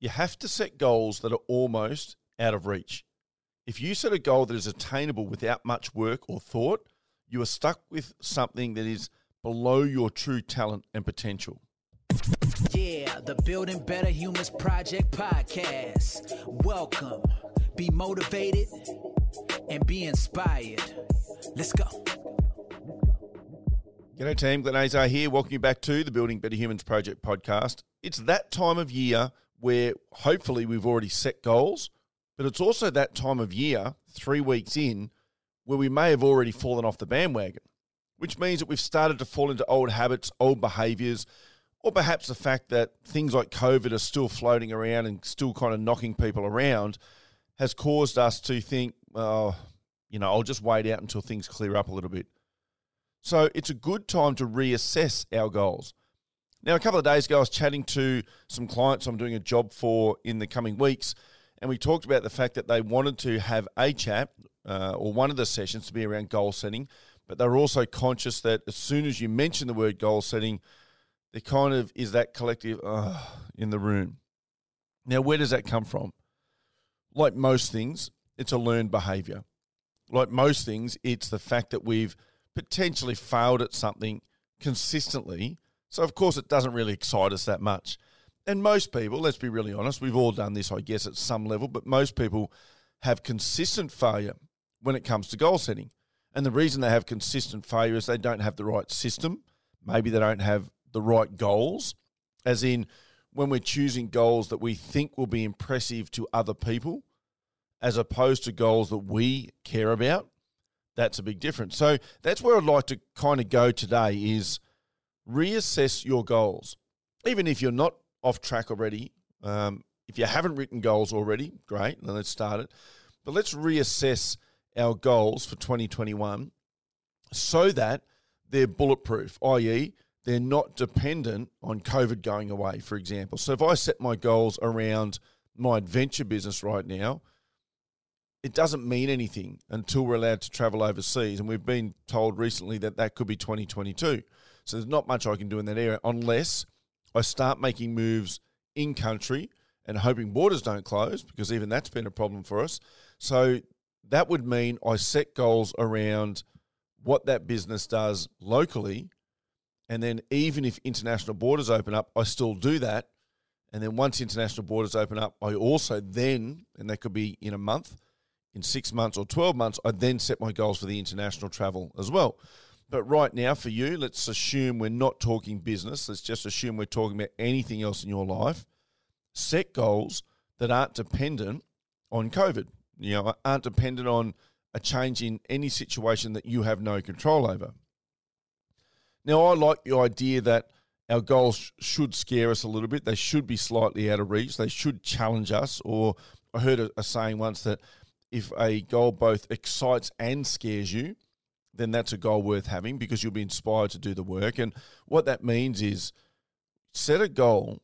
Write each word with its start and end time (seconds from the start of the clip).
you 0.00 0.08
have 0.08 0.38
to 0.38 0.48
set 0.48 0.78
goals 0.78 1.20
that 1.20 1.32
are 1.32 1.40
almost 1.48 2.16
out 2.38 2.54
of 2.54 2.66
reach. 2.66 3.04
If 3.66 3.80
you 3.80 3.94
set 3.94 4.12
a 4.12 4.18
goal 4.18 4.46
that 4.46 4.54
is 4.54 4.66
attainable 4.66 5.26
without 5.26 5.64
much 5.64 5.94
work 5.94 6.22
or 6.28 6.38
thought, 6.38 6.88
you 7.28 7.42
are 7.42 7.46
stuck 7.46 7.80
with 7.90 8.14
something 8.20 8.74
that 8.74 8.86
is 8.86 9.10
below 9.42 9.82
your 9.82 10.08
true 10.08 10.40
talent 10.40 10.84
and 10.94 11.04
potential. 11.04 11.62
Yeah, 12.72 13.18
the 13.26 13.34
Building 13.44 13.80
Better 13.80 14.08
Humans 14.08 14.50
Project 14.50 15.10
podcast. 15.10 16.46
Welcome. 16.64 17.22
Be 17.76 17.90
motivated 17.90 18.68
and 19.68 19.84
be 19.86 20.04
inspired. 20.04 20.82
Let's 21.56 21.72
go. 21.72 22.04
G'day 24.16 24.36
team, 24.36 24.62
Glenn 24.62 24.76
Azar 24.76 25.08
here. 25.08 25.28
Welcome 25.28 25.52
you 25.52 25.58
back 25.58 25.80
to 25.82 26.02
the 26.02 26.10
Building 26.10 26.38
Better 26.38 26.56
Humans 26.56 26.84
Project 26.84 27.22
podcast. 27.22 27.82
It's 28.02 28.18
that 28.18 28.50
time 28.50 28.78
of 28.78 28.90
year 28.90 29.32
where 29.60 29.94
hopefully 30.12 30.66
we've 30.66 30.86
already 30.86 31.08
set 31.08 31.42
goals, 31.42 31.90
but 32.36 32.46
it's 32.46 32.60
also 32.60 32.90
that 32.90 33.14
time 33.14 33.40
of 33.40 33.52
year, 33.52 33.94
three 34.10 34.40
weeks 34.40 34.76
in, 34.76 35.10
where 35.64 35.78
we 35.78 35.88
may 35.88 36.10
have 36.10 36.22
already 36.24 36.52
fallen 36.52 36.84
off 36.84 36.98
the 36.98 37.06
bandwagon, 37.06 37.62
which 38.16 38.38
means 38.38 38.60
that 38.60 38.68
we've 38.68 38.80
started 38.80 39.18
to 39.18 39.24
fall 39.24 39.50
into 39.50 39.64
old 39.66 39.90
habits, 39.90 40.30
old 40.40 40.60
behaviors, 40.60 41.26
or 41.80 41.92
perhaps 41.92 42.26
the 42.26 42.34
fact 42.34 42.68
that 42.70 42.92
things 43.04 43.34
like 43.34 43.50
COVID 43.50 43.92
are 43.92 43.98
still 43.98 44.28
floating 44.28 44.72
around 44.72 45.06
and 45.06 45.24
still 45.24 45.52
kind 45.52 45.74
of 45.74 45.80
knocking 45.80 46.14
people 46.14 46.44
around 46.44 46.98
has 47.58 47.74
caused 47.74 48.18
us 48.18 48.40
to 48.40 48.60
think, 48.60 48.94
oh, 49.14 49.56
you 50.08 50.18
know, 50.18 50.28
I'll 50.28 50.42
just 50.42 50.62
wait 50.62 50.86
out 50.86 51.00
until 51.00 51.20
things 51.20 51.48
clear 51.48 51.76
up 51.76 51.88
a 51.88 51.92
little 51.92 52.10
bit. 52.10 52.26
So 53.20 53.48
it's 53.54 53.70
a 53.70 53.74
good 53.74 54.08
time 54.08 54.34
to 54.36 54.46
reassess 54.46 55.26
our 55.36 55.50
goals. 55.50 55.92
Now, 56.62 56.74
a 56.74 56.80
couple 56.80 56.98
of 56.98 57.04
days 57.04 57.26
ago, 57.26 57.36
I 57.36 57.40
was 57.40 57.50
chatting 57.50 57.84
to 57.84 58.22
some 58.48 58.66
clients 58.66 59.06
I'm 59.06 59.16
doing 59.16 59.34
a 59.34 59.40
job 59.40 59.72
for 59.72 60.16
in 60.24 60.40
the 60.40 60.46
coming 60.46 60.76
weeks, 60.76 61.14
and 61.62 61.68
we 61.68 61.78
talked 61.78 62.04
about 62.04 62.22
the 62.22 62.30
fact 62.30 62.54
that 62.54 62.66
they 62.66 62.80
wanted 62.80 63.16
to 63.18 63.38
have 63.38 63.68
a 63.76 63.92
chat 63.92 64.30
uh, 64.66 64.94
or 64.96 65.12
one 65.12 65.30
of 65.30 65.36
the 65.36 65.46
sessions 65.46 65.86
to 65.86 65.92
be 65.92 66.04
around 66.04 66.30
goal 66.30 66.52
setting, 66.52 66.88
but 67.28 67.38
they're 67.38 67.56
also 67.56 67.86
conscious 67.86 68.40
that 68.40 68.62
as 68.66 68.74
soon 68.74 69.06
as 69.06 69.20
you 69.20 69.28
mention 69.28 69.68
the 69.68 69.74
word 69.74 69.98
goal 69.98 70.20
setting, 70.20 70.60
there 71.32 71.40
kind 71.40 71.74
of 71.74 71.92
is 71.94 72.12
that 72.12 72.34
collective 72.34 72.80
uh, 72.82 73.22
in 73.56 73.70
the 73.70 73.78
room. 73.78 74.16
Now, 75.06 75.20
where 75.20 75.38
does 75.38 75.50
that 75.50 75.64
come 75.64 75.84
from? 75.84 76.12
Like 77.14 77.34
most 77.34 77.70
things, 77.70 78.10
it's 78.36 78.52
a 78.52 78.58
learned 78.58 78.90
behavior. 78.90 79.44
Like 80.10 80.30
most 80.30 80.66
things, 80.66 80.98
it's 81.02 81.28
the 81.28 81.38
fact 81.38 81.70
that 81.70 81.84
we've 81.84 82.16
potentially 82.54 83.14
failed 83.14 83.62
at 83.62 83.74
something 83.74 84.22
consistently. 84.60 85.58
So, 85.90 86.02
of 86.02 86.14
course, 86.14 86.36
it 86.36 86.48
doesn't 86.48 86.72
really 86.72 86.92
excite 86.92 87.32
us 87.32 87.44
that 87.46 87.60
much. 87.60 87.98
And 88.46 88.62
most 88.62 88.92
people, 88.92 89.20
let's 89.20 89.38
be 89.38 89.48
really 89.48 89.72
honest, 89.72 90.00
we've 90.00 90.16
all 90.16 90.32
done 90.32 90.54
this, 90.54 90.72
I 90.72 90.80
guess, 90.80 91.06
at 91.06 91.16
some 91.16 91.44
level, 91.44 91.68
but 91.68 91.86
most 91.86 92.16
people 92.16 92.52
have 93.02 93.22
consistent 93.22 93.92
failure 93.92 94.36
when 94.82 94.96
it 94.96 95.04
comes 95.04 95.28
to 95.28 95.36
goal 95.36 95.58
setting. 95.58 95.90
And 96.34 96.44
the 96.44 96.50
reason 96.50 96.80
they 96.80 96.90
have 96.90 97.06
consistent 97.06 97.66
failure 97.66 97.96
is 97.96 98.06
they 98.06 98.18
don't 98.18 98.40
have 98.40 98.56
the 98.56 98.64
right 98.64 98.90
system. 98.90 99.42
Maybe 99.84 100.10
they 100.10 100.20
don't 100.20 100.40
have 100.40 100.70
the 100.92 101.02
right 101.02 101.36
goals, 101.36 101.94
as 102.44 102.64
in 102.64 102.86
when 103.32 103.50
we're 103.50 103.60
choosing 103.60 104.08
goals 104.08 104.48
that 104.48 104.58
we 104.58 104.74
think 104.74 105.16
will 105.16 105.26
be 105.26 105.44
impressive 105.44 106.10
to 106.12 106.26
other 106.32 106.54
people, 106.54 107.02
as 107.80 107.96
opposed 107.96 108.44
to 108.44 108.52
goals 108.52 108.90
that 108.90 108.98
we 108.98 109.50
care 109.64 109.92
about 109.92 110.28
that's 110.98 111.20
a 111.20 111.22
big 111.22 111.38
difference. 111.38 111.76
So 111.76 111.96
that's 112.22 112.42
where 112.42 112.56
I'd 112.56 112.64
like 112.64 112.86
to 112.86 112.98
kind 113.14 113.40
of 113.40 113.48
go 113.48 113.70
today 113.70 114.16
is 114.16 114.58
reassess 115.28 116.04
your 116.04 116.24
goals. 116.24 116.76
Even 117.26 117.46
if 117.46 117.60
you're 117.60 117.72
not 117.72 117.94
off 118.22 118.40
track 118.40 118.70
already, 118.70 119.12
um, 119.42 119.84
if 120.08 120.18
you 120.18 120.24
haven't 120.24 120.56
written 120.56 120.80
goals 120.80 121.12
already, 121.12 121.52
great, 121.66 122.02
then 122.02 122.14
let's 122.14 122.28
start 122.28 122.60
it. 122.60 122.72
But 123.24 123.34
let's 123.34 123.54
reassess 123.54 124.36
our 124.76 124.94
goals 124.94 125.44
for 125.44 125.56
2021 125.56 126.50
so 127.32 127.70
that 127.72 128.02
they're 128.48 128.66
bulletproof, 128.66 129.38
i.e., 129.42 129.92
they're 130.24 130.40
not 130.40 130.76
dependent 130.76 131.50
on 131.62 131.80
COVID 131.80 132.22
going 132.22 132.50
away, 132.50 132.80
for 132.80 132.96
example. 132.96 133.38
So 133.38 133.52
if 133.52 133.62
I 133.62 133.74
set 133.74 134.00
my 134.00 134.16
goals 134.16 134.58
around 134.60 135.18
my 135.56 135.78
adventure 135.78 136.24
business 136.24 136.62
right 136.62 136.86
now, 136.86 137.22
it 138.42 138.52
doesn't 138.52 138.86
mean 138.86 139.08
anything 139.08 139.58
until 139.68 140.06
we're 140.06 140.14
allowed 140.14 140.40
to 140.42 140.50
travel 140.50 140.82
overseas. 140.82 141.40
And 141.40 141.48
we've 141.48 141.64
been 141.64 141.94
told 142.06 142.38
recently 142.38 142.78
that 142.78 142.96
that 142.96 143.14
could 143.14 143.26
be 143.26 143.36
2022. 143.36 144.22
So 144.68 144.76
there's 144.76 144.86
not 144.86 145.08
much 145.08 145.26
I 145.26 145.36
can 145.36 145.48
do 145.48 145.58
in 145.58 145.64
that 145.64 145.78
area 145.78 145.98
unless 146.04 146.66
I 147.14 147.22
start 147.22 147.58
making 147.58 147.94
moves 147.94 148.40
in 148.74 148.92
country 148.92 149.48
and 149.86 149.96
hoping 149.96 150.32
borders 150.32 150.60
don't 150.60 150.84
close 150.84 151.22
because 151.22 151.50
even 151.50 151.70
that's 151.70 151.88
been 151.88 152.06
a 152.06 152.10
problem 152.10 152.42
for 152.42 152.60
us. 152.60 152.78
So 153.18 153.60
that 154.10 154.28
would 154.28 154.46
mean 154.46 154.78
I 154.86 154.96
set 154.96 155.34
goals 155.34 155.74
around 155.78 156.42
what 157.02 157.24
that 157.26 157.46
business 157.46 157.86
does 157.86 158.28
locally. 158.42 159.08
And 159.88 160.02
then 160.02 160.20
even 160.30 160.66
if 160.66 160.78
international 160.84 161.32
borders 161.32 161.70
open 161.70 161.94
up, 161.94 162.10
I 162.14 162.24
still 162.24 162.54
do 162.54 162.78
that. 162.80 163.08
And 163.72 163.82
then 163.82 163.96
once 163.96 164.20
international 164.20 164.66
borders 164.66 164.94
open 164.94 165.18
up, 165.18 165.34
I 165.40 165.54
also 165.54 165.98
then, 166.00 166.66
and 166.78 166.90
that 166.90 166.98
could 166.98 167.14
be 167.14 167.38
in 167.40 167.54
a 167.54 167.58
month, 167.58 167.96
in 168.54 168.62
six 168.62 168.92
months 168.92 169.16
or 169.16 169.24
12 169.24 169.56
months, 169.56 169.80
I 169.82 169.92
then 169.92 170.18
set 170.18 170.40
my 170.40 170.52
goals 170.52 170.78
for 170.78 170.86
the 170.86 170.98
international 170.98 171.48
travel 171.48 171.90
as 171.98 172.10
well. 172.10 172.36
But 172.90 173.02
right 173.02 173.32
now, 173.34 173.54
for 173.54 173.68
you, 173.68 173.98
let's 173.98 174.28
assume 174.28 174.78
we're 174.78 174.88
not 174.88 175.20
talking 175.20 175.58
business. 175.58 176.08
Let's 176.08 176.22
just 176.22 176.46
assume 176.46 176.76
we're 176.76 176.86
talking 176.86 177.18
about 177.18 177.30
anything 177.38 177.82
else 177.82 178.02
in 178.02 178.08
your 178.08 178.24
life. 178.24 178.64
Set 179.34 179.74
goals 179.74 180.22
that 180.58 180.70
aren't 180.70 180.94
dependent 180.94 181.64
on 182.10 182.30
COVID, 182.30 182.66
you 182.98 183.12
know, 183.14 183.34
aren't 183.44 183.64
dependent 183.64 184.08
on 184.08 184.34
a 184.72 184.80
change 184.80 185.22
in 185.22 185.40
any 185.50 185.68
situation 185.68 186.32
that 186.32 186.46
you 186.46 186.62
have 186.62 186.80
no 186.80 187.02
control 187.02 187.50
over. 187.50 187.72
Now, 189.24 189.44
I 189.44 189.54
like 189.54 189.84
the 189.84 189.96
idea 189.98 190.40
that 190.40 190.70
our 191.10 191.20
goals 191.20 191.72
should 191.78 192.14
scare 192.14 192.50
us 192.50 192.62
a 192.62 192.68
little 192.68 192.88
bit. 192.88 193.04
They 193.04 193.14
should 193.14 193.46
be 193.46 193.56
slightly 193.56 194.10
out 194.10 194.20
of 194.20 194.30
reach. 194.30 194.56
They 194.56 194.68
should 194.68 195.02
challenge 195.02 195.52
us. 195.52 195.82
Or 195.84 196.16
I 196.54 196.60
heard 196.60 196.90
a, 196.96 197.02
saying 197.02 197.38
once 197.38 197.62
that 197.62 197.80
if 198.30 198.52
a 198.58 198.80
goal 198.80 199.12
both 199.12 199.46
excites 199.50 200.10
and 200.18 200.46
scares 200.46 200.92
you, 200.92 201.16
then 201.78 201.90
that's 201.90 202.12
a 202.12 202.18
goal 202.18 202.42
worth 202.42 202.66
having 202.66 202.98
because 202.98 203.22
you'll 203.22 203.32
be 203.32 203.42
inspired 203.42 203.90
to 203.92 203.98
do 203.98 204.12
the 204.12 204.22
work. 204.22 204.58
And 204.58 204.74
what 205.06 205.24
that 205.26 205.42
means 205.42 205.80
is 205.80 206.12
set 206.92 207.20
a 207.20 207.28
goal 207.28 207.80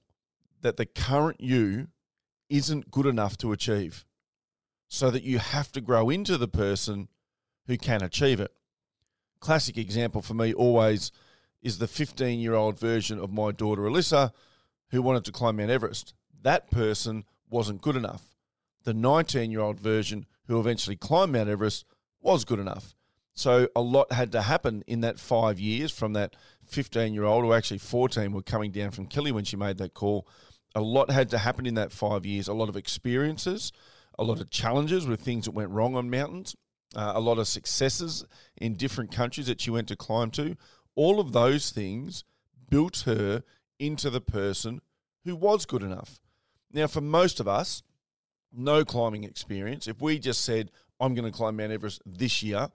that 0.61 0.77
the 0.77 0.87
current 0.87 1.41
you 1.41 1.89
isn't 2.51 2.91
good 2.91 3.07
enough 3.07 3.39
to 3.39 3.53
achieve 3.53 4.05
so 4.89 5.11
that 5.11 5.23
you 5.23 5.39
have 5.39 5.73
to 5.73 5.81
grow 5.81 6.11
into 6.11 6.37
the 6.37 6.49
person 6.49 7.09
who 7.67 7.79
can 7.79 8.03
achieve 8.03 8.41
it. 8.41 8.53
Classic 9.41 9.79
example 9.79 10.21
for 10.21 10.35
me 10.35 10.53
always 10.53 11.11
is 11.63 11.79
the 11.79 11.89
15 11.89 12.39
year 12.39 12.55
old 12.55 12.79
version 12.79 13.19
of 13.19 13.33
my 13.33 13.51
daughter 13.51 13.83
Alyssa 13.83 14.33
who 14.91 15.03
wanted 15.03 15.25
to 15.25 15.33
climb 15.33 15.57
Mount 15.57 15.71
Everest. 15.71 16.15
That 16.43 16.71
person 16.71 17.25
wasn't 17.49 17.81
good 17.81 17.97
enough. 17.97 18.37
The 18.85 18.95
19 18.95 19.51
year 19.51 19.61
old 19.61 19.81
version 19.81 20.27
who 20.47 20.61
eventually 20.61 20.97
climbed 20.97 21.33
Mount 21.33 21.49
Everest, 21.49 21.85
was 22.21 22.45
good 22.45 22.59
enough. 22.59 22.95
So 23.35 23.69
a 23.75 23.81
lot 23.81 24.13
had 24.13 24.33
to 24.33 24.43
happen 24.43 24.85
in 24.87 25.01
that 25.01 25.19
five 25.19 25.59
years 25.59 25.91
from 25.91 26.13
that 26.13 26.37
15 26.67 27.13
year 27.13 27.25
old, 27.25 27.45
or 27.45 27.57
actually 27.57 27.79
14, 27.79 28.33
were 28.33 28.43
coming 28.43 28.71
down 28.71 28.93
from 28.93 29.07
Kili 29.07 29.33
when 29.33 29.45
she 29.45 29.57
made 29.57 29.79
that 29.79 29.95
call. 29.95 30.27
A 30.75 30.81
lot 30.81 31.11
had 31.11 31.31
to 31.31 31.39
happen 31.39 31.67
in 31.67 31.75
that 31.75 31.93
five 31.93 32.25
years. 32.25 32.49
A 32.49 32.55
lot 32.55 32.69
of 32.69 32.77
experiences, 32.77 33.73
a 34.19 34.25
lot 34.25 34.41
of 34.41 34.51
challenges 34.51 35.07
with 35.07 35.21
things 35.21 35.45
that 35.45 35.51
went 35.51 35.71
wrong 35.71 35.97
on 35.97 36.11
mountains, 36.11 36.57
uh, 36.95 37.13
a 37.15 37.21
lot 37.21 37.39
of 37.39 37.49
successes 37.49 38.25
in 38.57 38.77
different 38.77 39.13
countries 39.13 39.49
that 39.49 39.61
she 39.61 39.71
went 39.71 39.89
to 39.89 39.97
climb 39.97 40.31
to. 40.33 40.57
All 40.95 41.19
of 41.19 41.33
those 41.33 41.71
things 41.71 42.25
built 42.71 43.03
her 43.07 43.43
into 43.79 44.11
the 44.11 44.21
person 44.21 44.81
who 45.25 45.35
was 45.35 45.67
good 45.67 45.83
enough. 45.83 46.21
Now, 46.73 46.87
for 46.87 47.01
most 47.01 47.41
of 47.41 47.49
us, 47.49 47.83
no 48.53 48.85
climbing 48.85 49.25
experience, 49.25 49.89
if 49.89 50.01
we 50.01 50.19
just 50.19 50.45
said, 50.45 50.71
I'm 51.01 51.15
going 51.15 51.31
to 51.31 51.37
climb 51.37 51.57
Mount 51.57 51.73
Everest 51.73 52.03
this 52.07 52.43
year, 52.43 52.69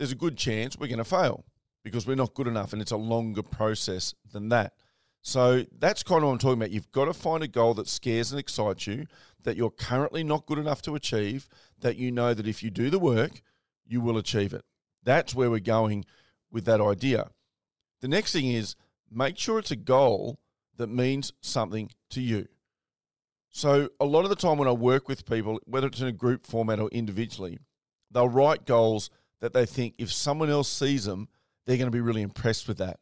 there's 0.00 0.12
a 0.12 0.16
good 0.16 0.38
chance 0.38 0.78
we're 0.78 0.86
going 0.86 0.96
to 0.96 1.04
fail 1.04 1.44
because 1.84 2.06
we're 2.06 2.16
not 2.16 2.32
good 2.32 2.46
enough 2.46 2.72
and 2.72 2.80
it's 2.80 2.90
a 2.90 2.96
longer 2.96 3.42
process 3.42 4.14
than 4.32 4.48
that. 4.48 4.72
So 5.20 5.66
that's 5.78 6.02
kind 6.02 6.22
of 6.22 6.28
what 6.28 6.32
I'm 6.32 6.38
talking 6.38 6.58
about. 6.58 6.70
You've 6.70 6.90
got 6.90 7.04
to 7.04 7.12
find 7.12 7.42
a 7.42 7.48
goal 7.48 7.74
that 7.74 7.86
scares 7.86 8.32
and 8.32 8.40
excites 8.40 8.86
you, 8.86 9.04
that 9.42 9.58
you're 9.58 9.70
currently 9.70 10.24
not 10.24 10.46
good 10.46 10.56
enough 10.56 10.80
to 10.82 10.94
achieve, 10.94 11.50
that 11.80 11.96
you 11.96 12.10
know 12.10 12.32
that 12.32 12.48
if 12.48 12.62
you 12.62 12.70
do 12.70 12.88
the 12.88 12.98
work, 12.98 13.42
you 13.86 14.00
will 14.00 14.16
achieve 14.16 14.54
it. 14.54 14.64
That's 15.04 15.34
where 15.34 15.50
we're 15.50 15.60
going 15.60 16.06
with 16.50 16.64
that 16.64 16.80
idea. 16.80 17.28
The 18.00 18.08
next 18.08 18.32
thing 18.32 18.46
is 18.46 18.76
make 19.10 19.36
sure 19.36 19.58
it's 19.58 19.70
a 19.70 19.76
goal 19.76 20.40
that 20.78 20.88
means 20.88 21.34
something 21.42 21.90
to 22.08 22.22
you. 22.22 22.48
So 23.50 23.90
a 24.00 24.06
lot 24.06 24.24
of 24.24 24.30
the 24.30 24.36
time 24.36 24.56
when 24.56 24.68
I 24.68 24.72
work 24.72 25.08
with 25.08 25.28
people, 25.28 25.60
whether 25.66 25.88
it's 25.88 26.00
in 26.00 26.06
a 26.06 26.12
group 26.12 26.46
format 26.46 26.80
or 26.80 26.88
individually, 26.88 27.58
they'll 28.10 28.30
write 28.30 28.64
goals 28.64 29.10
that 29.40 29.52
they 29.52 29.66
think 29.66 29.94
if 29.98 30.12
someone 30.12 30.50
else 30.50 30.68
sees 30.68 31.04
them, 31.04 31.28
they're 31.66 31.76
going 31.76 31.86
to 31.86 31.96
be 31.96 32.00
really 32.00 32.22
impressed 32.22 32.68
with 32.68 32.78
that. 32.78 32.98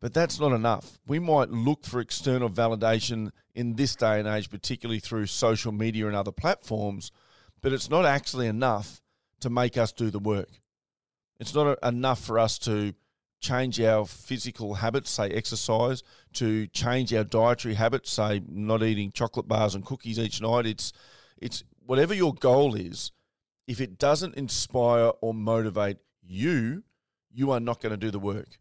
But 0.00 0.14
that's 0.14 0.40
not 0.40 0.52
enough. 0.52 0.98
We 1.06 1.18
might 1.18 1.50
look 1.50 1.84
for 1.84 2.00
external 2.00 2.48
validation 2.48 3.30
in 3.54 3.74
this 3.76 3.94
day 3.94 4.18
and 4.18 4.26
age, 4.26 4.50
particularly 4.50 5.00
through 5.00 5.26
social 5.26 5.72
media 5.72 6.06
and 6.06 6.16
other 6.16 6.32
platforms, 6.32 7.12
but 7.60 7.72
it's 7.72 7.90
not 7.90 8.06
actually 8.06 8.46
enough 8.46 9.02
to 9.40 9.50
make 9.50 9.76
us 9.76 9.92
do 9.92 10.10
the 10.10 10.18
work. 10.18 10.48
It's 11.38 11.54
not 11.54 11.78
enough 11.82 12.22
for 12.22 12.38
us 12.38 12.58
to 12.60 12.94
change 13.40 13.80
our 13.80 14.04
physical 14.04 14.74
habits, 14.74 15.10
say 15.10 15.30
exercise, 15.30 16.02
to 16.34 16.66
change 16.68 17.12
our 17.12 17.24
dietary 17.24 17.74
habits, 17.74 18.12
say 18.12 18.42
not 18.46 18.82
eating 18.82 19.12
chocolate 19.12 19.48
bars 19.48 19.74
and 19.74 19.84
cookies 19.84 20.18
each 20.18 20.40
night. 20.40 20.66
It's 20.66 20.92
it's 21.40 21.64
whatever 21.84 22.14
your 22.14 22.34
goal 22.34 22.74
is, 22.74 23.12
if 23.70 23.80
it 23.80 23.98
doesn't 23.98 24.34
inspire 24.34 25.12
or 25.20 25.32
motivate 25.32 25.98
you, 26.20 26.82
you 27.30 27.52
are 27.52 27.60
not 27.60 27.80
going 27.80 27.92
to 27.92 27.96
do 27.96 28.10
the 28.10 28.18
work. 28.18 28.58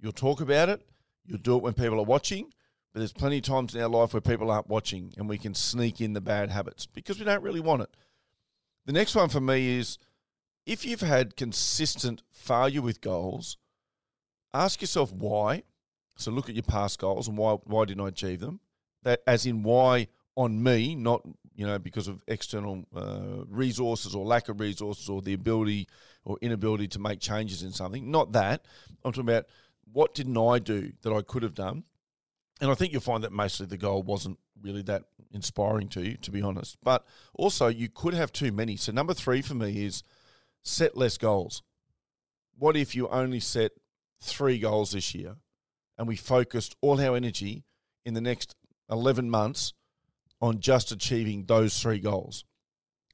You'll 0.00 0.10
talk 0.10 0.40
about 0.40 0.68
it, 0.68 0.82
you'll 1.24 1.38
do 1.38 1.56
it 1.56 1.62
when 1.62 1.74
people 1.74 2.00
are 2.00 2.04
watching, 2.04 2.52
but 2.92 2.98
there's 2.98 3.12
plenty 3.12 3.36
of 3.36 3.44
times 3.44 3.72
in 3.72 3.80
our 3.80 3.88
life 3.88 4.12
where 4.12 4.20
people 4.20 4.50
aren't 4.50 4.66
watching 4.66 5.14
and 5.16 5.28
we 5.28 5.38
can 5.38 5.54
sneak 5.54 6.00
in 6.00 6.14
the 6.14 6.20
bad 6.20 6.50
habits 6.50 6.86
because 6.86 7.20
we 7.20 7.24
don't 7.24 7.44
really 7.44 7.60
want 7.60 7.82
it. 7.82 7.96
The 8.84 8.92
next 8.92 9.14
one 9.14 9.28
for 9.28 9.40
me 9.40 9.78
is 9.78 9.96
if 10.66 10.84
you've 10.84 11.02
had 11.02 11.36
consistent 11.36 12.24
failure 12.32 12.82
with 12.82 13.00
goals, 13.00 13.58
ask 14.52 14.80
yourself 14.80 15.12
why. 15.12 15.62
So 16.16 16.32
look 16.32 16.48
at 16.48 16.56
your 16.56 16.64
past 16.64 16.98
goals 16.98 17.28
and 17.28 17.38
why 17.38 17.58
why 17.62 17.84
didn't 17.84 18.04
I 18.04 18.08
achieve 18.08 18.40
them? 18.40 18.58
That 19.04 19.22
as 19.24 19.46
in 19.46 19.62
why 19.62 20.08
on 20.34 20.64
me, 20.64 20.96
not 20.96 21.22
you 21.54 21.66
know 21.66 21.78
because 21.78 22.08
of 22.08 22.22
external 22.28 22.84
uh, 22.94 23.44
resources 23.48 24.14
or 24.14 24.24
lack 24.24 24.48
of 24.48 24.60
resources 24.60 25.08
or 25.08 25.22
the 25.22 25.34
ability 25.34 25.88
or 26.24 26.38
inability 26.40 26.88
to 26.88 26.98
make 26.98 27.20
changes 27.20 27.62
in 27.62 27.72
something. 27.72 28.10
Not 28.10 28.32
that 28.32 28.64
I'm 29.04 29.12
talking 29.12 29.28
about 29.28 29.46
what 29.92 30.14
didn't 30.14 30.38
I 30.38 30.58
do 30.58 30.92
that 31.02 31.12
I 31.12 31.22
could 31.22 31.42
have 31.42 31.54
done. 31.54 31.84
And 32.60 32.70
I 32.70 32.74
think 32.74 32.92
you'll 32.92 33.00
find 33.00 33.24
that 33.24 33.32
mostly 33.32 33.66
the 33.66 33.76
goal 33.76 34.02
wasn't 34.02 34.38
really 34.60 34.82
that 34.82 35.04
inspiring 35.32 35.88
to 35.88 36.02
you, 36.02 36.16
to 36.18 36.30
be 36.30 36.42
honest. 36.42 36.76
But 36.82 37.04
also, 37.34 37.66
you 37.66 37.88
could 37.88 38.14
have 38.14 38.32
too 38.32 38.52
many. 38.52 38.76
So, 38.76 38.92
number 38.92 39.14
three 39.14 39.42
for 39.42 39.54
me 39.54 39.84
is 39.84 40.02
set 40.62 40.96
less 40.96 41.18
goals. 41.18 41.62
What 42.56 42.76
if 42.76 42.94
you 42.94 43.08
only 43.08 43.40
set 43.40 43.72
three 44.20 44.58
goals 44.58 44.92
this 44.92 45.14
year 45.14 45.36
and 45.98 46.06
we 46.06 46.16
focused 46.16 46.76
all 46.80 47.00
our 47.00 47.16
energy 47.16 47.64
in 48.04 48.14
the 48.14 48.20
next 48.20 48.54
11 48.90 49.28
months 49.28 49.72
on 50.42 50.60
just 50.60 50.92
achieving 50.92 51.46
those 51.46 51.80
three 51.80 52.00
goals? 52.00 52.44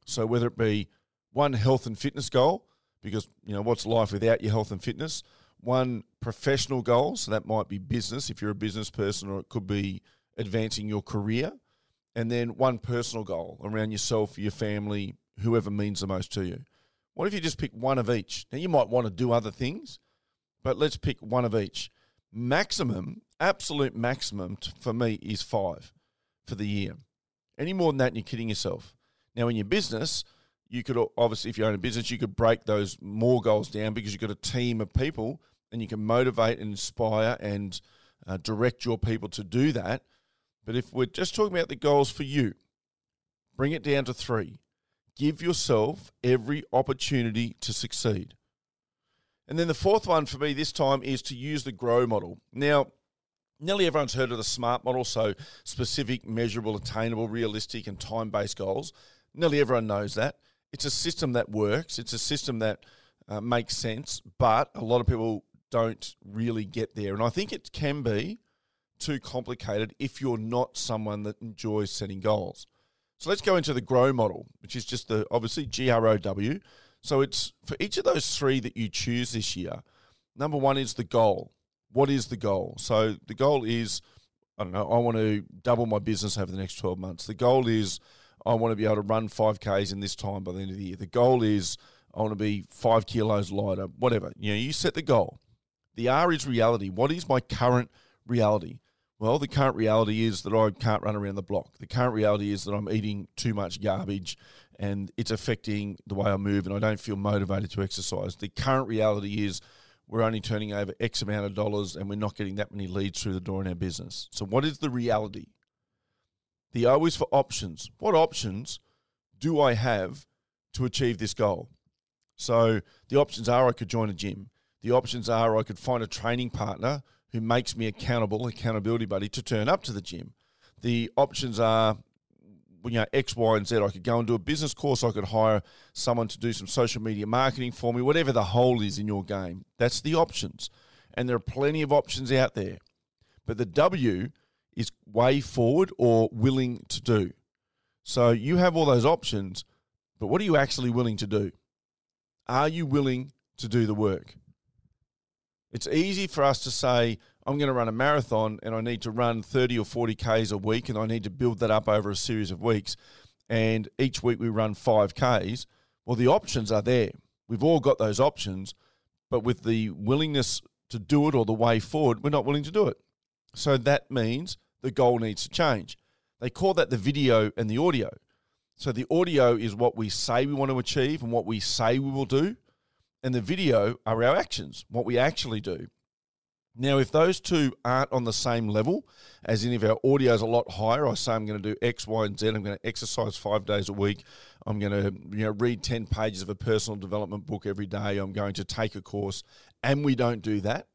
So, 0.04 0.26
whether 0.26 0.48
it 0.48 0.58
be 0.58 0.88
one 1.32 1.52
health 1.52 1.86
and 1.86 1.96
fitness 1.96 2.30
goal, 2.30 2.66
because, 3.02 3.28
you 3.44 3.54
know, 3.54 3.62
what's 3.62 3.86
life 3.86 4.10
without 4.10 4.42
your 4.42 4.50
health 4.50 4.72
and 4.72 4.82
fitness? 4.82 5.22
One 5.60 6.04
professional 6.20 6.82
goal, 6.82 7.16
so 7.16 7.30
that 7.30 7.46
might 7.46 7.68
be 7.68 7.78
business 7.78 8.30
if 8.30 8.42
you're 8.42 8.50
a 8.50 8.56
business 8.56 8.90
person, 8.90 9.28
or 9.28 9.40
it 9.40 9.48
could 9.48 9.66
be 9.66 10.02
advancing 10.36 10.88
your 10.88 11.02
career. 11.02 11.52
And 12.16 12.30
then 12.30 12.56
one 12.56 12.78
personal 12.78 13.24
goal 13.24 13.60
around 13.62 13.92
yourself, 13.92 14.38
your 14.38 14.50
family, 14.50 15.14
whoever 15.40 15.70
means 15.70 16.00
the 16.00 16.06
most 16.06 16.32
to 16.32 16.44
you. 16.44 16.64
What 17.14 17.28
if 17.28 17.34
you 17.34 17.40
just 17.40 17.58
pick 17.58 17.72
one 17.72 17.98
of 17.98 18.10
each? 18.10 18.46
Now, 18.50 18.58
you 18.58 18.68
might 18.68 18.88
want 18.88 19.06
to 19.06 19.12
do 19.12 19.32
other 19.32 19.50
things, 19.50 19.98
but 20.62 20.78
let's 20.78 20.96
pick 20.96 21.20
one 21.20 21.44
of 21.44 21.54
each. 21.54 21.90
Maximum, 22.32 23.22
absolute 23.38 23.94
maximum 23.94 24.56
for 24.80 24.92
me 24.92 25.14
is 25.14 25.42
five 25.42 25.92
for 26.46 26.54
the 26.54 26.66
year. 26.66 26.94
Any 27.58 27.72
more 27.72 27.92
than 27.92 27.98
that, 27.98 28.08
and 28.08 28.16
you're 28.16 28.24
kidding 28.24 28.48
yourself. 28.48 28.96
Now, 29.34 29.48
in 29.48 29.56
your 29.56 29.64
business, 29.64 30.24
you 30.68 30.82
could 30.82 30.98
obviously, 31.16 31.50
if 31.50 31.58
you 31.58 31.64
own 31.64 31.74
a 31.74 31.78
business, 31.78 32.10
you 32.10 32.18
could 32.18 32.36
break 32.36 32.64
those 32.64 32.98
more 33.00 33.40
goals 33.40 33.68
down 33.68 33.94
because 33.94 34.12
you've 34.12 34.20
got 34.20 34.30
a 34.30 34.34
team 34.34 34.80
of 34.80 34.92
people 34.92 35.40
and 35.72 35.82
you 35.82 35.88
can 35.88 36.04
motivate 36.04 36.58
and 36.58 36.70
inspire 36.70 37.36
and 37.40 37.80
uh, 38.26 38.36
direct 38.36 38.84
your 38.84 38.98
people 38.98 39.28
to 39.30 39.44
do 39.44 39.72
that. 39.72 40.02
But 40.64 40.76
if 40.76 40.92
we're 40.92 41.06
just 41.06 41.34
talking 41.34 41.56
about 41.56 41.68
the 41.68 41.76
goals 41.76 42.10
for 42.10 42.22
you, 42.22 42.54
bring 43.56 43.72
it 43.72 43.82
down 43.82 44.04
to 44.04 44.14
three 44.14 44.60
give 45.18 45.42
yourself 45.42 46.12
every 46.22 46.62
opportunity 46.72 47.56
to 47.60 47.72
succeed. 47.72 48.34
And 49.48 49.58
then 49.58 49.68
the 49.68 49.74
fourth 49.74 50.06
one 50.06 50.26
for 50.26 50.38
me 50.38 50.52
this 50.52 50.72
time 50.72 51.02
is 51.02 51.20
to 51.22 51.34
use 51.34 51.64
the 51.64 51.72
GROW 51.72 52.06
model. 52.06 52.38
Now, 52.52 52.86
nearly 53.60 53.86
everyone's 53.86 54.14
heard 54.14 54.32
of 54.32 54.38
the 54.38 54.44
SMART 54.44 54.84
model, 54.84 55.04
so 55.04 55.34
specific, 55.64 56.26
measurable, 56.26 56.76
attainable, 56.76 57.28
realistic, 57.28 57.86
and 57.86 57.98
time 57.98 58.30
based 58.30 58.56
goals. 58.56 58.92
Nearly 59.34 59.60
everyone 59.60 59.86
knows 59.86 60.14
that. 60.14 60.36
It's 60.72 60.84
a 60.84 60.90
system 60.90 61.32
that 61.32 61.48
works, 61.48 61.98
it's 61.98 62.12
a 62.12 62.18
system 62.18 62.58
that 62.58 62.84
uh, 63.28 63.40
makes 63.40 63.76
sense, 63.76 64.20
but 64.38 64.70
a 64.74 64.84
lot 64.84 65.00
of 65.00 65.06
people 65.06 65.44
don't 65.70 66.16
really 66.24 66.64
get 66.64 66.94
there. 66.94 67.14
And 67.14 67.22
I 67.22 67.28
think 67.28 67.52
it 67.52 67.72
can 67.72 68.02
be 68.02 68.40
too 68.98 69.20
complicated 69.20 69.94
if 69.98 70.20
you're 70.20 70.38
not 70.38 70.76
someone 70.76 71.22
that 71.22 71.40
enjoys 71.40 71.90
setting 71.90 72.20
goals. 72.20 72.66
So 73.18 73.30
let's 73.30 73.42
go 73.42 73.56
into 73.56 73.74
the 73.74 73.80
grow 73.80 74.12
model, 74.12 74.46
which 74.60 74.76
is 74.76 74.84
just 74.84 75.08
the 75.08 75.26
obviously 75.30 75.66
G 75.66 75.90
R 75.90 76.06
O 76.06 76.18
W. 76.18 76.60
So 77.00 77.20
it's 77.20 77.52
for 77.64 77.76
each 77.80 77.96
of 77.96 78.04
those 78.04 78.36
three 78.36 78.60
that 78.60 78.76
you 78.76 78.88
choose 78.88 79.32
this 79.32 79.56
year. 79.56 79.82
Number 80.36 80.56
one 80.56 80.76
is 80.76 80.94
the 80.94 81.04
goal. 81.04 81.52
What 81.92 82.10
is 82.10 82.26
the 82.26 82.36
goal? 82.36 82.74
So 82.78 83.16
the 83.26 83.34
goal 83.34 83.64
is, 83.64 84.02
I 84.58 84.64
don't 84.64 84.72
know, 84.72 84.90
I 84.90 84.98
want 84.98 85.16
to 85.16 85.44
double 85.62 85.86
my 85.86 85.98
business 85.98 86.36
over 86.36 86.50
the 86.50 86.58
next 86.58 86.76
12 86.76 86.98
months. 86.98 87.26
The 87.26 87.34
goal 87.34 87.68
is, 87.68 88.00
I 88.44 88.54
want 88.54 88.72
to 88.72 88.76
be 88.76 88.84
able 88.84 88.96
to 88.96 89.00
run 89.02 89.28
5Ks 89.28 89.92
in 89.92 90.00
this 90.00 90.14
time 90.14 90.44
by 90.44 90.52
the 90.52 90.60
end 90.60 90.70
of 90.70 90.76
the 90.76 90.84
year. 90.84 90.96
The 90.96 91.06
goal 91.06 91.42
is, 91.42 91.76
I 92.14 92.20
want 92.20 92.32
to 92.32 92.36
be 92.36 92.64
five 92.70 93.06
kilos 93.06 93.50
lighter, 93.50 93.86
whatever. 93.98 94.32
You 94.38 94.52
know, 94.52 94.58
you 94.58 94.72
set 94.72 94.94
the 94.94 95.02
goal. 95.02 95.40
The 95.94 96.08
R 96.08 96.32
is 96.32 96.46
reality. 96.46 96.90
What 96.90 97.10
is 97.10 97.28
my 97.28 97.40
current 97.40 97.90
reality? 98.26 98.78
Well, 99.18 99.40
the 99.40 99.48
current 99.48 99.74
reality 99.74 100.22
is 100.22 100.42
that 100.42 100.54
I 100.54 100.70
can't 100.70 101.02
run 101.02 101.16
around 101.16 101.34
the 101.34 101.42
block. 101.42 101.78
The 101.78 101.88
current 101.88 102.14
reality 102.14 102.52
is 102.52 102.64
that 102.64 102.72
I'm 102.72 102.88
eating 102.88 103.26
too 103.36 103.52
much 103.52 103.80
garbage 103.80 104.38
and 104.78 105.10
it's 105.16 105.32
affecting 105.32 105.98
the 106.06 106.14
way 106.14 106.30
I 106.30 106.36
move 106.36 106.66
and 106.66 106.74
I 106.74 106.78
don't 106.78 107.00
feel 107.00 107.16
motivated 107.16 107.72
to 107.72 107.82
exercise. 107.82 108.36
The 108.36 108.48
current 108.48 108.86
reality 108.86 109.44
is 109.44 109.60
we're 110.08 110.22
only 110.22 110.40
turning 110.40 110.72
over 110.72 110.94
X 110.98 111.22
amount 111.22 111.46
of 111.46 111.54
dollars 111.54 111.94
and 111.94 112.08
we're 112.08 112.16
not 112.16 112.34
getting 112.34 112.56
that 112.56 112.72
many 112.72 112.86
leads 112.86 113.22
through 113.22 113.34
the 113.34 113.40
door 113.40 113.60
in 113.60 113.68
our 113.68 113.74
business. 113.74 114.28
So, 114.32 114.46
what 114.46 114.64
is 114.64 114.78
the 114.78 114.90
reality? 114.90 115.48
The 116.72 116.86
O 116.86 117.04
is 117.04 117.16
for 117.16 117.28
options. 117.30 117.90
What 117.98 118.14
options 118.14 118.80
do 119.38 119.60
I 119.60 119.74
have 119.74 120.26
to 120.74 120.84
achieve 120.84 121.18
this 121.18 121.34
goal? 121.34 121.68
So, 122.36 122.80
the 123.08 123.16
options 123.16 123.48
are 123.48 123.68
I 123.68 123.72
could 123.72 123.88
join 123.88 124.08
a 124.08 124.14
gym. 124.14 124.50
The 124.82 124.92
options 124.92 125.28
are 125.28 125.56
I 125.56 125.62
could 125.62 125.78
find 125.78 126.02
a 126.02 126.06
training 126.06 126.50
partner 126.50 127.02
who 127.32 127.40
makes 127.40 127.76
me 127.76 127.86
accountable, 127.86 128.46
accountability 128.46 129.04
buddy, 129.04 129.28
to 129.28 129.42
turn 129.42 129.68
up 129.68 129.82
to 129.84 129.92
the 129.92 130.00
gym. 130.00 130.32
The 130.80 131.10
options 131.16 131.60
are 131.60 131.98
you 132.84 132.92
know 132.92 133.06
X, 133.12 133.36
Y, 133.36 133.56
and 133.56 133.66
Z. 133.66 133.76
I 133.78 133.88
could 133.90 134.02
go 134.02 134.18
and 134.18 134.26
do 134.26 134.34
a 134.34 134.38
business 134.38 134.74
course. 134.74 135.04
I 135.04 135.10
could 135.10 135.26
hire 135.26 135.62
someone 135.92 136.28
to 136.28 136.38
do 136.38 136.52
some 136.52 136.66
social 136.66 137.02
media 137.02 137.26
marketing 137.26 137.72
for 137.72 137.92
me. 137.92 138.02
Whatever 138.02 138.32
the 138.32 138.44
hole 138.44 138.82
is 138.82 138.98
in 138.98 139.06
your 139.06 139.24
game, 139.24 139.64
that's 139.78 140.00
the 140.00 140.14
options, 140.14 140.70
and 141.14 141.28
there 141.28 141.36
are 141.36 141.40
plenty 141.40 141.82
of 141.82 141.92
options 141.92 142.32
out 142.32 142.54
there. 142.54 142.78
But 143.46 143.58
the 143.58 143.66
W 143.66 144.28
is 144.76 144.92
way 145.10 145.40
forward 145.40 145.92
or 145.98 146.28
willing 146.32 146.84
to 146.88 147.00
do. 147.00 147.32
So 148.04 148.30
you 148.30 148.56
have 148.56 148.76
all 148.76 148.86
those 148.86 149.04
options, 149.04 149.64
but 150.18 150.28
what 150.28 150.40
are 150.40 150.44
you 150.44 150.56
actually 150.56 150.90
willing 150.90 151.16
to 151.18 151.26
do? 151.26 151.50
Are 152.46 152.68
you 152.68 152.86
willing 152.86 153.32
to 153.58 153.68
do 153.68 153.86
the 153.86 153.94
work? 153.94 154.36
It's 155.72 155.86
easy 155.86 156.26
for 156.26 156.44
us 156.44 156.60
to 156.60 156.70
say, 156.70 157.18
I'm 157.48 157.56
going 157.56 157.68
to 157.68 157.72
run 157.72 157.88
a 157.88 157.92
marathon 157.92 158.58
and 158.62 158.74
I 158.74 158.82
need 158.82 159.00
to 159.02 159.10
run 159.10 159.42
30 159.42 159.78
or 159.78 159.86
40 159.86 160.14
Ks 160.16 160.50
a 160.50 160.58
week 160.58 160.90
and 160.90 160.98
I 160.98 161.06
need 161.06 161.24
to 161.24 161.30
build 161.30 161.60
that 161.60 161.70
up 161.70 161.88
over 161.88 162.10
a 162.10 162.14
series 162.14 162.50
of 162.50 162.60
weeks. 162.60 162.94
And 163.48 163.88
each 163.98 164.22
week 164.22 164.38
we 164.38 164.50
run 164.50 164.74
5 164.74 165.14
Ks. 165.14 165.66
Well, 166.04 166.14
the 166.14 166.28
options 166.28 166.70
are 166.70 166.82
there. 166.82 167.12
We've 167.48 167.64
all 167.64 167.80
got 167.80 167.96
those 167.96 168.20
options, 168.20 168.74
but 169.30 169.44
with 169.44 169.62
the 169.62 169.88
willingness 169.88 170.60
to 170.90 170.98
do 170.98 171.26
it 171.26 171.34
or 171.34 171.46
the 171.46 171.54
way 171.54 171.80
forward, 171.80 172.22
we're 172.22 172.28
not 172.28 172.44
willing 172.44 172.64
to 172.64 172.70
do 172.70 172.86
it. 172.86 172.98
So 173.54 173.78
that 173.78 174.10
means 174.10 174.58
the 174.82 174.90
goal 174.90 175.18
needs 175.18 175.44
to 175.44 175.48
change. 175.48 175.96
They 176.40 176.50
call 176.50 176.74
that 176.74 176.90
the 176.90 176.98
video 176.98 177.50
and 177.56 177.70
the 177.70 177.78
audio. 177.78 178.10
So 178.76 178.92
the 178.92 179.06
audio 179.10 179.56
is 179.56 179.74
what 179.74 179.96
we 179.96 180.10
say 180.10 180.44
we 180.44 180.52
want 180.52 180.70
to 180.70 180.78
achieve 180.78 181.22
and 181.22 181.32
what 181.32 181.46
we 181.46 181.60
say 181.60 181.98
we 181.98 182.10
will 182.10 182.26
do 182.26 182.56
and 183.22 183.34
the 183.34 183.40
video 183.40 183.96
are 184.04 184.22
our 184.22 184.36
actions, 184.36 184.84
what 184.90 185.06
we 185.06 185.16
actually 185.16 185.60
do. 185.60 185.88
Now, 186.80 186.98
if 186.98 187.10
those 187.10 187.40
two 187.40 187.72
aren't 187.84 188.12
on 188.12 188.22
the 188.22 188.32
same 188.32 188.68
level, 188.68 189.04
as 189.44 189.64
in 189.64 189.72
if 189.72 189.82
our 189.82 189.98
audio 190.04 190.32
is 190.32 190.42
a 190.42 190.46
lot 190.46 190.70
higher, 190.70 191.08
I 191.08 191.14
say 191.14 191.32
I'm 191.32 191.44
going 191.44 191.60
to 191.60 191.74
do 191.74 191.76
X, 191.82 192.06
Y, 192.06 192.24
and 192.24 192.38
Z. 192.38 192.48
I'm 192.48 192.62
going 192.62 192.78
to 192.78 192.86
exercise 192.86 193.36
five 193.36 193.66
days 193.66 193.88
a 193.88 193.92
week. 193.92 194.24
I'm 194.64 194.78
going 194.78 194.92
to 194.92 195.12
you 195.36 195.44
know 195.44 195.50
read 195.58 195.82
ten 195.82 196.06
pages 196.06 196.40
of 196.40 196.48
a 196.48 196.54
personal 196.54 196.96
development 196.96 197.46
book 197.46 197.66
every 197.66 197.86
day. 197.86 198.18
I'm 198.18 198.32
going 198.32 198.54
to 198.54 198.64
take 198.64 198.94
a 198.94 199.02
course, 199.02 199.42
and 199.82 200.04
we 200.04 200.14
don't 200.14 200.40
do 200.40 200.60
that, 200.60 200.86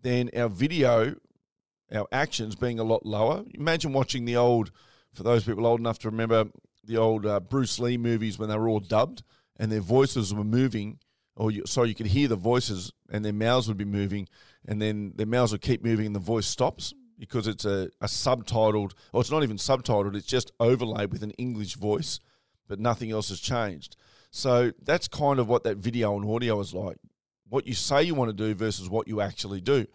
then 0.00 0.30
our 0.34 0.48
video, 0.48 1.16
our 1.92 2.06
actions 2.10 2.56
being 2.56 2.78
a 2.78 2.84
lot 2.84 3.04
lower. 3.04 3.44
Imagine 3.52 3.92
watching 3.92 4.24
the 4.24 4.36
old, 4.36 4.70
for 5.12 5.22
those 5.22 5.44
people 5.44 5.66
old 5.66 5.80
enough 5.80 5.98
to 6.00 6.08
remember 6.08 6.46
the 6.82 6.96
old 6.96 7.26
uh, 7.26 7.40
Bruce 7.40 7.78
Lee 7.78 7.98
movies 7.98 8.38
when 8.38 8.48
they 8.48 8.56
were 8.56 8.68
all 8.68 8.80
dubbed 8.80 9.22
and 9.56 9.70
their 9.70 9.80
voices 9.80 10.34
were 10.34 10.44
moving 10.44 10.98
or 11.36 11.50
you, 11.50 11.62
sorry, 11.66 11.88
you 11.88 11.94
could 11.94 12.06
hear 12.06 12.28
the 12.28 12.36
voices 12.36 12.92
and 13.10 13.24
their 13.24 13.32
mouths 13.32 13.68
would 13.68 13.76
be 13.76 13.84
moving, 13.84 14.28
and 14.66 14.80
then 14.80 15.12
their 15.16 15.26
mouths 15.26 15.52
would 15.52 15.60
keep 15.60 15.84
moving 15.84 16.06
and 16.06 16.14
the 16.14 16.20
voice 16.20 16.46
stops 16.46 16.94
because 17.18 17.46
it's 17.46 17.64
a, 17.64 17.90
a 18.00 18.06
subtitled, 18.06 18.92
or 19.12 19.20
it's 19.20 19.30
not 19.30 19.42
even 19.42 19.56
subtitled, 19.56 20.16
it's 20.16 20.26
just 20.26 20.52
overlaid 20.60 21.12
with 21.12 21.22
an 21.22 21.30
English 21.32 21.74
voice, 21.74 22.20
but 22.68 22.80
nothing 22.80 23.10
else 23.10 23.28
has 23.28 23.40
changed. 23.40 23.96
So 24.30 24.72
that's 24.82 25.06
kind 25.06 25.38
of 25.38 25.48
what 25.48 25.64
that 25.64 25.76
video 25.76 26.16
and 26.16 26.28
audio 26.28 26.58
is 26.60 26.74
like. 26.74 26.96
What 27.48 27.66
you 27.66 27.74
say 27.74 28.02
you 28.02 28.14
want 28.14 28.30
to 28.30 28.36
do 28.36 28.54
versus 28.54 28.90
what 28.90 29.06
you 29.06 29.20
actually 29.20 29.60
do. 29.60 29.86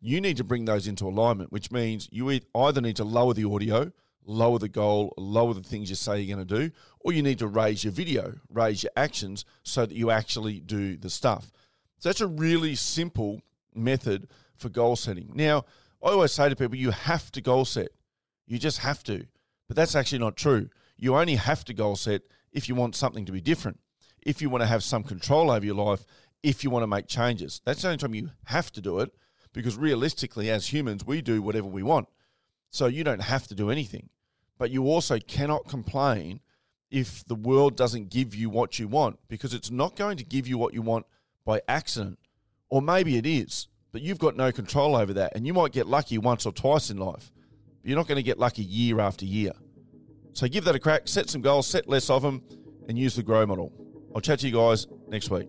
You 0.00 0.20
need 0.20 0.38
to 0.38 0.44
bring 0.44 0.64
those 0.64 0.88
into 0.88 1.06
alignment, 1.06 1.52
which 1.52 1.70
means 1.70 2.08
you 2.10 2.40
either 2.54 2.80
need 2.80 2.96
to 2.96 3.04
lower 3.04 3.34
the 3.34 3.44
audio, 3.44 3.92
lower 4.24 4.58
the 4.58 4.68
goal, 4.68 5.12
lower 5.16 5.54
the 5.54 5.62
things 5.62 5.90
you 5.90 5.96
say 5.96 6.20
you're 6.20 6.36
going 6.36 6.46
to 6.46 6.60
do, 6.60 6.70
or 7.00 7.12
you 7.12 7.22
need 7.22 7.38
to 7.38 7.46
raise 7.46 7.84
your 7.84 7.92
video, 7.92 8.34
raise 8.48 8.82
your 8.82 8.92
actions 8.96 9.44
so 9.62 9.86
that 9.86 9.94
you 9.94 10.10
actually 10.10 10.60
do 10.60 10.96
the 10.96 11.10
stuff. 11.10 11.52
So 11.98 12.08
that's 12.08 12.20
a 12.20 12.26
really 12.26 12.74
simple 12.74 13.42
method 13.74 14.28
for 14.56 14.68
goal 14.68 14.96
setting. 14.96 15.30
Now, 15.34 15.64
I 16.02 16.10
always 16.10 16.32
say 16.32 16.48
to 16.48 16.56
people, 16.56 16.76
you 16.76 16.90
have 16.90 17.30
to 17.32 17.40
goal 17.40 17.64
set. 17.64 17.88
You 18.46 18.58
just 18.58 18.78
have 18.78 19.04
to. 19.04 19.26
But 19.68 19.76
that's 19.76 19.94
actually 19.94 20.18
not 20.18 20.36
true. 20.36 20.68
You 20.96 21.16
only 21.16 21.36
have 21.36 21.64
to 21.66 21.74
goal 21.74 21.96
set 21.96 22.22
if 22.52 22.68
you 22.68 22.74
want 22.74 22.96
something 22.96 23.24
to 23.24 23.32
be 23.32 23.40
different, 23.40 23.80
if 24.20 24.42
you 24.42 24.50
want 24.50 24.62
to 24.62 24.68
have 24.68 24.84
some 24.84 25.02
control 25.02 25.50
over 25.50 25.64
your 25.64 25.74
life, 25.74 26.04
if 26.42 26.62
you 26.62 26.70
want 26.70 26.82
to 26.82 26.88
make 26.88 27.06
changes. 27.06 27.60
That's 27.64 27.82
the 27.82 27.88
only 27.88 27.98
time 27.98 28.14
you 28.14 28.30
have 28.44 28.70
to 28.72 28.80
do 28.80 28.98
it 29.00 29.14
because 29.52 29.76
realistically, 29.76 30.50
as 30.50 30.72
humans, 30.72 31.06
we 31.06 31.22
do 31.22 31.42
whatever 31.42 31.66
we 31.66 31.82
want. 31.82 32.08
So 32.72 32.86
you 32.86 33.04
don't 33.04 33.22
have 33.22 33.46
to 33.48 33.54
do 33.54 33.70
anything. 33.70 34.08
But 34.58 34.70
you 34.70 34.86
also 34.86 35.18
cannot 35.18 35.68
complain 35.68 36.40
if 36.90 37.24
the 37.26 37.34
world 37.34 37.76
doesn't 37.76 38.10
give 38.10 38.34
you 38.34 38.50
what 38.50 38.78
you 38.78 38.88
want 38.88 39.18
because 39.28 39.54
it's 39.54 39.70
not 39.70 39.94
going 39.94 40.16
to 40.16 40.24
give 40.24 40.48
you 40.48 40.58
what 40.58 40.74
you 40.74 40.82
want 40.82 41.06
by 41.44 41.60
accident. 41.68 42.18
Or 42.70 42.80
maybe 42.80 43.16
it 43.16 43.26
is, 43.26 43.68
but 43.92 44.00
you've 44.00 44.18
got 44.18 44.36
no 44.36 44.50
control 44.50 44.96
over 44.96 45.12
that. 45.12 45.36
And 45.36 45.46
you 45.46 45.52
might 45.52 45.72
get 45.72 45.86
lucky 45.86 46.16
once 46.16 46.46
or 46.46 46.52
twice 46.52 46.90
in 46.90 46.96
life. 46.96 47.30
but 47.80 47.88
You're 47.88 47.98
not 47.98 48.08
going 48.08 48.16
to 48.16 48.22
get 48.22 48.38
lucky 48.38 48.62
year 48.62 49.00
after 49.00 49.26
year. 49.26 49.52
So 50.32 50.48
give 50.48 50.64
that 50.64 50.74
a 50.74 50.78
crack, 50.78 51.08
set 51.08 51.28
some 51.28 51.42
goals, 51.42 51.66
set 51.66 51.88
less 51.88 52.08
of 52.08 52.22
them, 52.22 52.42
and 52.88 52.98
use 52.98 53.14
the 53.14 53.22
grow 53.22 53.44
model. 53.44 53.70
I'll 54.14 54.22
chat 54.22 54.38
to 54.40 54.46
you 54.46 54.54
guys 54.54 54.86
next 55.08 55.30
week. 55.30 55.48